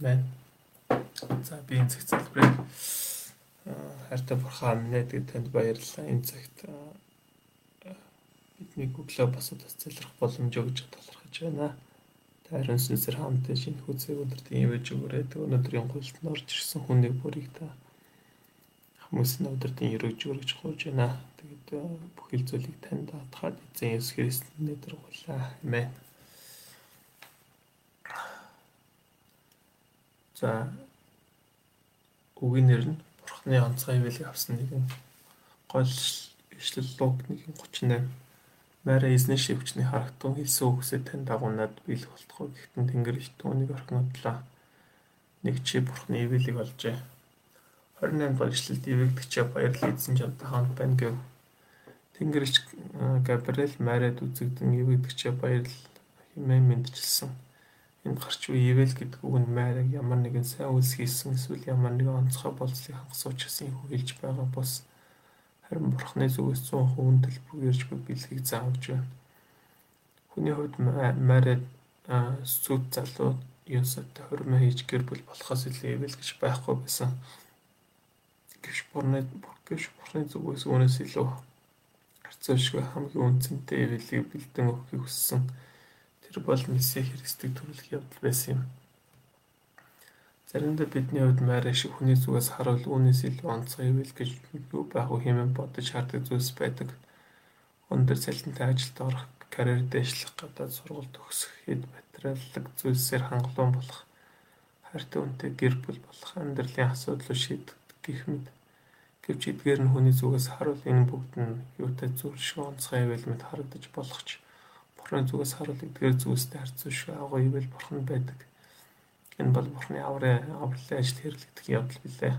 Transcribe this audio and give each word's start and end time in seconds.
байна. 0.00 0.24
За 1.44 1.60
би 1.68 1.76
энэ 1.76 1.90
цагт 1.90 2.08
залбирая. 2.08 2.54
Хайртай 4.08 4.36
бурхан 4.38 4.82
минь 4.82 5.02
гэдэг 5.02 5.26
танд 5.30 5.48
баярлалаа. 5.52 6.06
Энэ 6.08 6.24
цагт 6.24 6.64
бидний 8.58 8.88
өглөө 8.90 9.28
бас 9.34 9.52
залрах 9.52 10.12
боломж 10.20 10.54
өгж 10.56 10.86
талархаж 10.90 11.34
байна. 11.42 11.76
Тайран 12.48 12.80
сүнсээр 12.80 13.20
хамтдаа 13.20 13.56
шинэ 13.60 13.84
хүзээ 13.84 14.16
өдөртийн 14.24 14.64
ивэж 14.64 14.86
өгөөрэй. 14.96 15.24
Өнөөдрийн 15.36 15.86
гуйлд 15.92 16.16
нь 16.24 16.30
орж 16.32 16.48
ирсэн 16.48 16.80
хүнийг 16.88 17.14
бүрийг 17.20 17.52
та 17.52 17.68
хүмүүсийн 19.12 19.52
өдөртийн 19.52 19.94
өрөөж 20.00 20.20
өргөж 20.32 20.50
хурж 20.56 20.80
байна. 20.88 21.20
Тэгээд 21.36 21.68
бүхэл 22.16 22.48
зүйлийг 22.48 22.76
танд 22.80 23.12
даатгаад 23.12 23.56
эзэн 23.76 24.00
Есүс 24.00 24.16
Христосийн 24.16 24.64
нэрээр 24.64 24.96
гуйлаа. 24.96 25.52
Амен. 25.60 25.92
За 30.38 30.70
үгийн 32.38 32.66
нэр 32.70 32.82
нь 32.86 33.00
Бурхны 33.26 33.58
онцгой 33.58 33.98
хөвөлийг 33.98 34.30
авсан 34.30 34.54
нэгэн 34.54 34.86
гол 35.66 35.90
ишлэл 36.54 36.90
Лук 36.98 37.26
1:38 37.26 38.06
Мара 38.86 39.08
эзний 39.10 39.36
шивчний 39.36 39.86
харагтун 39.88 40.38
хэлсэн 40.38 40.66
үгсээ 40.70 41.00
тань 41.02 41.26
дагуунад 41.26 41.74
биелэх 41.82 42.14
болтгоо 42.14 42.46
гэхдээ 42.54 42.86
тэнгэр 42.86 43.16
ич 43.18 43.28
түүнийг 43.34 43.74
орхинодлаа. 43.74 44.46
Нэг 45.42 45.56
чи 45.66 45.82
Бурхны 45.82 46.22
хөвөлийг 46.22 46.56
олжээ. 46.62 46.96
28 47.98 48.38
дугаар 48.38 48.54
ишлэлд 48.54 48.84
ивэгдэгчээ 48.86 49.44
баярлал 49.50 49.90
эзэн 49.90 50.14
жамтай 50.22 50.48
хамт 50.48 50.72
байна 50.78 50.94
гэв. 50.94 51.14
Тэнгэр 52.14 52.46
ич 52.46 52.56
Габриэл 53.26 53.74
Марад 53.82 54.22
үзэгдэн 54.22 54.70
ивэгдэгчээ 54.86 55.32
баярлал 55.34 55.82
хэмээн 56.38 56.64
мэдчилсэн 56.70 57.30
Энд 58.08 58.24
гарч 58.24 58.48
буй 58.48 58.64
ивэл 58.72 58.94
гэдэг 58.96 59.20
үг 59.20 59.36
нь 59.44 59.52
майраг 59.52 59.92
ямар 59.92 60.24
нэгэн 60.24 60.48
сайн 60.48 60.72
үйлс 60.72 60.96
хийсэн 60.96 61.36
эсвэл 61.36 61.68
ямар 61.68 61.92
нэгэн 61.92 62.24
онцгой 62.24 62.56
болцлыг 62.56 62.96
хангас 62.96 63.28
учраас 63.28 63.60
үг 63.68 63.92
хэлж 63.92 64.16
байгаа 64.16 64.48
бос 64.48 64.88
харин 65.68 65.92
бурхны 65.92 66.24
зүгээс 66.32 66.72
100% 66.72 66.96
үн 66.96 67.20
төлбөр 67.20 67.68
ярьж 67.68 67.82
буй 67.92 68.00
бэлгийг 68.00 68.40
заавж 68.48 68.82
байна. 68.88 69.12
Хүний 70.32 70.56
хувьд 70.56 70.80
майрад 70.80 71.64
сүд 72.48 72.88
залуу 72.96 73.36
юусатай 73.68 74.24
хормоо 74.24 74.56
хийж 74.56 74.88
гэр 74.88 75.04
бүл 75.04 75.20
болохоос 75.28 75.68
илүү 75.68 76.00
ивэл 76.00 76.16
гэж 76.16 76.40
байхгүй 76.40 76.74
байсан. 76.80 77.12
Гэвч 78.64 78.88
бурны 78.88 79.28
гэвч 79.68 79.92
бурхны 79.92 80.24
зүгээс 80.24 80.64
үүнээс 80.64 80.96
илүү 81.04 81.28
харьцуулшгүй 82.24 82.82
хамгийн 82.88 83.26
үнцэнтэй 83.28 83.84
ивэлийг 83.84 84.32
бэлдэн 84.32 84.72
өгөхийг 84.72 85.04
хүссэн 85.04 85.44
Тэр 86.28 86.44
бол 86.44 86.62
Месси 86.68 87.00
Христийг 87.00 87.56
төрөлх 87.56 87.88
явдал 87.88 88.20
байсан 88.20 88.60
юм. 88.60 88.62
Заримдаа 90.52 90.84
бидний 90.84 91.24
хувьд 91.24 91.40
майраа 91.40 91.72
шиг 91.72 91.96
хүний 91.96 92.20
зүгээс 92.20 92.52
харуул 92.52 92.84
үүнээс 92.84 93.20
илүү 93.28 93.48
онцгой 93.48 93.88
ивэл 93.88 94.12
гэж 94.12 94.30
юу 94.76 94.84
байх 94.84 95.08
вэ 95.08 95.24
хэмээн 95.24 95.56
бодож 95.56 95.88
хардаг 95.88 96.28
зүйлс 96.28 96.52
байдаг. 96.52 96.88
Өндөр 97.92 98.16
цалинтай 98.20 98.72
ажилд 98.72 98.98
орох, 99.00 99.24
карьер 99.52 99.84
дэвшлэх 99.88 100.32
гадаад 100.36 100.72
сургалт 100.72 101.12
төгсөх, 101.16 101.52
хэд 101.64 101.84
материаллык 101.88 102.66
зүйлсээр 102.76 103.22
хангалуун 103.28 103.72
болох, 103.76 104.00
хайртай 104.88 105.20
үнтэй 105.24 105.50
гэр 105.56 105.74
бүл 105.84 106.00
болох, 106.00 106.32
амьдралын 106.36 106.92
асуудлыг 106.92 107.36
шийдэх 107.36 107.76
гэх 108.04 108.24
мэт. 108.28 108.48
Гэвч 109.24 109.42
эдгээр 109.52 109.80
нь 109.84 109.92
хүний 109.92 110.16
зүгээс 110.16 110.48
харуул 110.56 110.80
энэ 110.84 111.08
бүгд 111.08 111.32
нь 111.40 111.60
юутай 111.76 112.08
зүйл 112.12 112.40
шиг 112.40 112.64
онцгой 112.64 113.04
ивэл 113.04 113.28
мэд 113.28 113.44
харагдаж 113.44 113.84
болох 113.92 114.20
ч 114.24 114.40
Бурхны 115.08 115.24
зүгээс 115.24 115.56
харуул 115.56 115.80
эдгээр 115.88 116.20
зүйлстэй 116.20 116.60
харьцуулшгүй 116.60 117.16
агуу 117.16 117.40
ивэл 117.40 117.72
бурхан 117.72 118.04
байдаг. 118.04 118.36
Энэ 119.40 119.56
бол 119.56 119.64
бурхны 119.72 120.04
аврын 120.04 120.52
авралын 120.52 121.00
ажил 121.00 121.16
хэрэглэгдэх 121.24 121.64
явдал 121.72 122.00
билээ. 122.04 122.36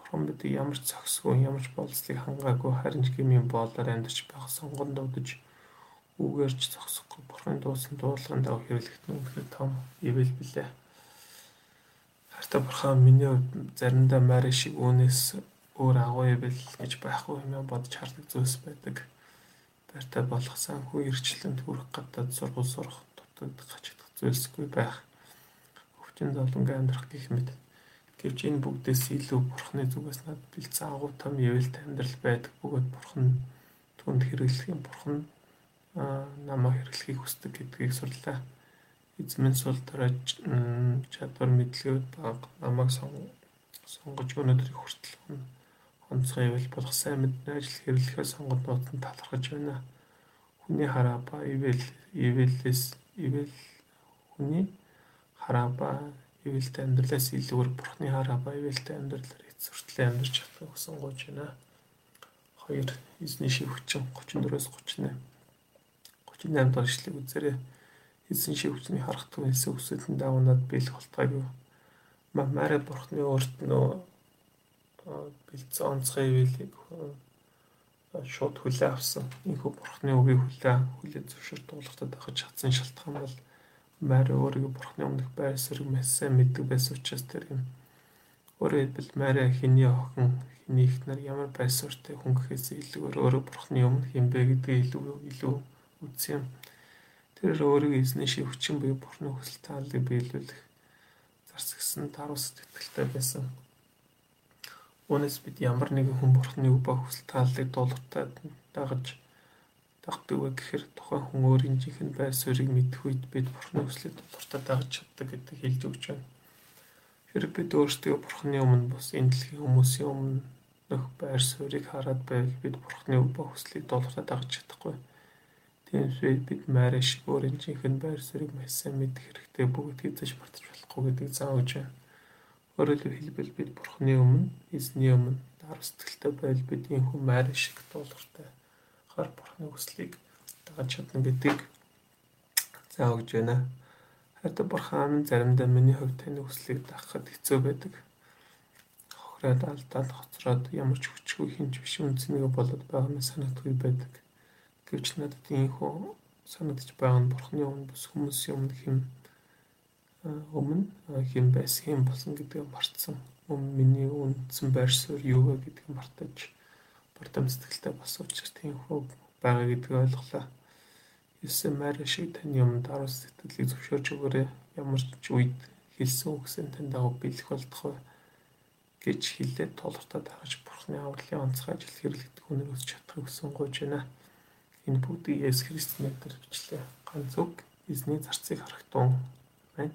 Бурхан 0.00 0.24
бид 0.24 0.40
ямар 0.48 0.80
ч 0.80 0.88
зохисгүй, 0.88 1.44
ямар 1.44 1.60
ч 1.60 1.68
болцлыг 1.76 2.16
хангаагүй 2.16 2.72
харин 2.80 3.04
ч 3.04 3.12
гмийн 3.12 3.44
боолоор 3.44 3.92
амьдарч 3.92 4.24
байх 4.24 4.48
сонгонд 4.48 4.96
дуудаж 4.96 5.36
үгээрч 6.16 6.72
зогсохгүй 6.72 7.20
бурхны 7.28 7.60
дуусан 7.60 8.00
дуулан 8.00 8.40
дав 8.40 8.64
хэрэглэгдэх 8.64 9.12
нь 9.12 9.16
үнэхээр 9.20 9.48
том 9.52 9.76
ивэл 10.00 10.32
билээ. 10.40 10.72
Харта 12.32 12.56
бурхан 12.64 13.04
миний 13.04 13.36
заримдаа 13.76 14.20
мари 14.24 14.48
шиг 14.48 14.80
үүнээс 14.80 15.36
өөр 15.76 15.96
агуу 16.00 16.24
ивэл 16.24 16.56
гэж 16.80 17.04
байхгүй 17.04 17.44
юм 17.52 17.68
бодож 17.68 17.92
хардаг 18.00 18.24
зүйлс 18.32 18.64
байдаг 18.64 19.04
байртай 19.92 20.22
болох 20.24 20.56
санхүү 20.56 21.12
эрчлэнд 21.12 21.60
хүрэх 21.62 21.86
гадаад 21.92 22.32
сургууль 22.32 22.72
сурах 22.74 22.98
дутагдах 23.16 23.68
хачигдах 23.68 24.08
зүйлсгүй 24.16 24.66
байх. 24.66 25.04
Өвчин 26.00 26.32
зовлонгийн 26.32 26.80
амьдрах 26.88 27.06
гэх 27.12 27.28
мэт. 27.30 27.52
Гэвч 28.18 28.48
энэ 28.48 28.62
бүгдээс 28.64 29.12
илүү 29.12 29.40
бурхны 29.44 29.84
зүгээс 29.90 30.20
над 30.24 30.40
бэлдсэн 30.54 30.88
агуу 30.88 31.10
том 31.20 31.36
ивэлт 31.36 31.74
амьдрал 31.84 32.16
байдаг 32.22 32.52
бөгөөд 32.62 32.86
бурхан 32.94 33.26
түнд 33.98 34.22
хэрэглэхийн 34.24 34.80
бурхан 34.80 35.16
намаа 36.48 36.72
хэрэглэхийг 36.72 37.18
хүсдэг 37.20 37.52
гэдгийг 37.52 37.92
сурлаа. 37.92 38.38
Эзэмэн 39.20 39.54
сул 39.58 39.76
дарааж 39.90 40.40
чадвар 41.12 41.50
мэдлэгүүд 41.52 42.06
баг 42.16 42.40
намайг 42.62 42.90
сонгож 42.94 44.30
өнөөдрийг 44.40 44.78
хүртэл 44.78 45.18
онцгой 46.12 46.46
ивэл 46.48 46.68
болох 46.74 46.94
сайн 46.94 47.24
мэднэ 47.24 47.56
ажил 47.56 47.78
хэрэглэхээ 47.84 48.26
сонгоод 48.28 48.62
нууцнд 48.66 49.00
талархаж 49.02 49.44
байна. 49.50 49.82
Хүний 50.62 50.88
хараа 50.88 51.18
ба 51.28 51.36
ивэл 51.54 51.84
ивэлээс 52.12 52.82
ивэл 53.16 53.54
хүний 54.36 54.68
хараа 55.40 55.68
ба 55.72 55.88
ивэлтэй 56.44 56.84
амьдралаас 56.84 57.32
илүүр 57.32 57.68
бурхны 57.72 58.06
хараа 58.12 58.38
ба 58.44 58.50
ивэлтэй 58.52 58.96
амьдралаар 58.96 59.42
эцвэртлэн 59.50 60.08
амьдарч 60.10 60.34
чадах 60.38 60.76
сонгож 60.76 61.18
байна. 61.26 61.54
2 62.68 62.92
эзний 63.24 63.50
шивгчин 63.50 64.06
34-өөс 64.14 64.66
38 64.70 65.32
38 66.42 66.72
дахь 66.74 66.90
ишлэг 66.90 67.14
үзээрэй. 67.16 67.56
Эзэн 68.30 68.54
шивгчний 68.54 69.02
харах 69.02 69.26
туг 69.30 69.46
хэлсэн 69.46 69.76
үсэдэн 69.76 70.16
давнаад 70.16 70.62
биелэх 70.70 70.94
болтойг 70.94 71.30
юу. 71.42 71.48
Мамаарэ 72.32 72.78
бурхны 72.78 73.22
өөрт 73.22 73.62
нөө 73.62 74.00
бэлдсэн 75.04 75.86
онцгой 75.86 76.26
ивэлийг 76.30 76.72
шууд 78.12 78.56
хүлээ 78.60 78.90
авсан. 78.92 79.24
Энэхүү 79.48 79.72
бурхны 79.72 80.12
үгийг 80.12 80.40
хүлээ 80.44 80.76
хүлээ 81.00 81.22
зөвшөөр 81.32 81.62
дуулахтаа 81.64 82.08
дагаж 82.12 82.36
чадсан 82.36 82.72
шалтгаан 82.72 83.24
бол 83.24 83.36
Мари 84.02 84.34
өөрийгөө 84.34 84.72
бурхны 84.74 85.02
өмнөх 85.06 85.30
байр 85.38 85.56
суурь 85.56 85.86
мэссэн 85.86 86.34
мэддэг 86.34 86.66
байсан 86.66 86.98
учраас 86.98 87.22
тэр 87.22 87.46
юм. 87.54 87.62
Өөрөөр 88.60 88.82
хэлбэл 88.82 89.10
Мари 89.14 89.46
хэний 89.54 89.86
охин 89.86 90.42
хэний 90.66 90.86
ихнэр 90.90 91.20
ямар 91.22 91.50
байр 91.54 91.70
суурьтай 91.70 92.18
хүн 92.18 92.34
гэхээс 92.34 92.66
илүүгээр 92.82 93.16
өөрөө 93.22 93.42
бурхны 93.46 93.80
өмнө 93.86 94.10
хинбэ 94.10 94.58
гэдгийг 94.58 94.90
илүү 94.90 95.16
илүү 95.30 95.54
үзсэн 96.02 96.42
юм. 96.42 96.44
Тэр 97.38 97.62
өөрийгөө 97.62 98.02
эзний 98.02 98.26
шивчин 98.26 98.82
буюу 98.82 98.98
бурхны 98.98 99.30
хүсэл 99.30 99.62
тааллыг 99.62 100.02
биелүүлэх 100.02 100.60
зарцгсан 101.54 102.10
даруй 102.10 102.38
сэтгэлтэй 102.38 103.06
байсан. 103.06 103.46
Үүнээс 105.12 105.44
бид 105.44 105.60
ямар 105.60 105.92
нэгэн 105.92 106.16
хүн 106.24 106.32
бурхны 106.32 106.72
үг 106.72 106.80
ба 106.88 106.96
хүсэл 106.96 107.28
тааллыг 107.28 107.68
дуулууртай 107.68 108.24
дагаж 108.72 109.20
дагдаг 110.04 110.38
вэ 110.40 110.50
гэхээр 110.56 110.84
тухайн 110.96 111.24
хүн 111.28 111.42
өөрийн 111.52 111.76
жинхэнэ 111.84 112.16
байр 112.16 112.32
суурийг 112.32 112.72
мэдэх 112.72 113.00
үед 113.04 113.22
бид 113.28 113.46
бурхны 113.52 113.84
хүслийг 113.84 114.16
дуулууртай 114.16 114.60
дагаж 114.64 114.88
чаддаг 114.88 115.26
гэдэг 115.28 115.56
хэлж 115.60 115.80
өгч 115.84 116.02
байна. 116.08 116.26
Хэрэг 117.28 117.52
бид 117.52 117.70
өөрсдөө 117.76 118.14
бурхны 118.24 118.58
өмнө 118.64 118.88
бус 118.88 119.08
энэ 119.12 119.30
дэлхийн 119.36 119.60
хүмүүсийн 119.60 120.08
өмнөх 120.08 121.04
байр 121.20 121.42
суурийг 121.44 121.84
хараад 121.92 122.20
байвал 122.24 122.56
бид 122.64 122.76
бурхны 122.80 123.14
үг 123.20 123.30
ба 123.36 123.42
хүслийг 123.52 123.84
дуулууртай 123.84 124.24
дагаж 124.24 124.48
чадахгүй. 124.48 124.96
Тиймээс 125.92 126.40
бид 126.48 126.62
майраа 126.72 127.04
шиг 127.04 127.28
өөрийн 127.28 127.60
жинхэнэ 127.60 128.00
байр 128.00 128.20
суурийг 128.24 128.52
маш 128.56 128.72
сайн 128.80 128.96
мэдэх 128.96 129.28
хэрэгтэй 129.28 129.66
бүгд 129.68 129.98
хийж 130.00 130.40
мартаж 130.40 130.64
болохгүй 130.72 131.02
гэдгийг 131.04 131.32
зааж 131.36 131.68
байна. 131.76 132.01
Өөрөөр 132.80 133.04
хэлбэл 133.04 133.52
бид 133.52 133.70
Бурхны 133.76 134.16
өмнө, 134.16 134.48
эзний 134.72 135.12
өмнө 135.12 135.36
даруй 135.60 135.84
сэтгэлтэй 135.84 136.32
байл 136.40 136.62
бид 136.64 136.88
энэ 136.88 137.04
хүн 137.04 137.22
майр 137.28 137.52
шиг 137.52 137.76
дуулууртай 137.92 138.48
хар 139.12 139.28
Бурхны 139.36 139.68
хүслийг 139.68 140.16
дагаж 140.64 140.88
чадна 140.88 141.20
гэдгийг 141.20 141.60
зааж 142.96 143.28
байна. 143.32 143.68
Хайртай 144.40 144.66
Бурхан 144.66 145.24
заримдаа 145.28 145.68
миний 145.68 145.92
хувьд 145.92 146.16
таны 146.16 146.40
хүслийг 146.40 146.80
дагахад 146.88 147.28
хэцүү 147.28 147.58
байдаг. 147.60 147.92
Хохироод 149.12 149.62
алдаад 149.68 150.10
хоцроод 150.16 150.64
ямар 150.72 150.96
ч 150.96 151.12
хүчгүй 151.12 151.52
хинч 151.52 151.76
биш 151.76 152.00
үнцнийг 152.00 152.48
болоод 152.56 152.82
байгаа 152.88 153.12
нь 153.12 153.20
санагдгүй 153.20 153.76
байдаг. 153.76 154.12
Гэвч 154.88 155.20
надад 155.20 155.44
энэ 155.52 155.68
хүн 155.76 156.16
санагдаж 156.48 156.90
байгаа 156.96 157.20
нь 157.20 157.30
Бурхны 157.32 157.62
өмнө 157.68 157.88
бус 157.92 158.08
хүмүүсийн 158.08 158.56
өмнө 158.56 158.76
хэм 158.80 158.96
өмнө 160.22 160.86
хэн 161.32 161.50
байсан 161.50 161.82
хэн 161.84 162.04
болсон 162.06 162.38
гэдгийг 162.38 162.70
мартсан. 162.70 163.16
Өмнө 163.50 163.74
миний 163.74 164.06
үндсэн 164.06 164.70
байр 164.70 164.92
суурь 164.94 165.26
юу 165.26 165.42
вэ 165.42 165.54
гэдгийг 165.66 165.90
мартаж 165.90 166.54
бардам 167.18 167.50
сэтгэлтэй 167.50 167.92
болсон 167.92 168.26
учраас 168.30 168.54
тийм 168.54 168.78
хөө 168.86 169.02
байгаа 169.42 169.66
гэдгийг 169.66 169.98
ойлголоо. 169.98 170.46
Есүс 171.42 171.74
Мари 171.74 172.06
шиг 172.06 172.38
таны 172.38 172.62
өмнө 172.62 172.86
даруй 172.86 173.10
сэтгэлийг 173.10 173.66
зөвшөөрч 173.66 174.06
өгөөрэй. 174.14 174.46
Ямар 174.78 175.02
ч 175.02 175.26
үед 175.34 175.58
хэлсэн 175.98 176.30
үгсээ 176.38 176.70
тань 176.70 176.94
дагуу 176.94 177.18
бэлэх 177.18 177.50
болтугай 177.50 177.98
гэж 179.02 179.22
хэлээд 179.42 179.74
толгортод 179.74 180.30
харж 180.30 180.62
Бурхны 180.62 181.02
авралын 181.02 181.50
онцгой 181.50 181.74
ажил 181.74 181.98
хэрэглэгдэх 181.98 182.46
үнээр 182.46 182.70
өсч 182.70 182.94
чадахыг 182.94 183.26
хүсэн 183.26 183.50
гуйж 183.50 183.74
байна. 183.82 184.06
Энэ 184.86 185.02
бүгдийг 185.02 185.50
Есүс 185.50 185.66
Христос 185.66 185.98
нэрээр 185.98 186.38
бичлээ. 186.46 186.82
Ганц 187.10 187.34
үг 187.42 187.66
эзний 187.90 188.22
зарцыг 188.22 188.62
харахтун. 188.62 189.18
Амен. 189.74 189.90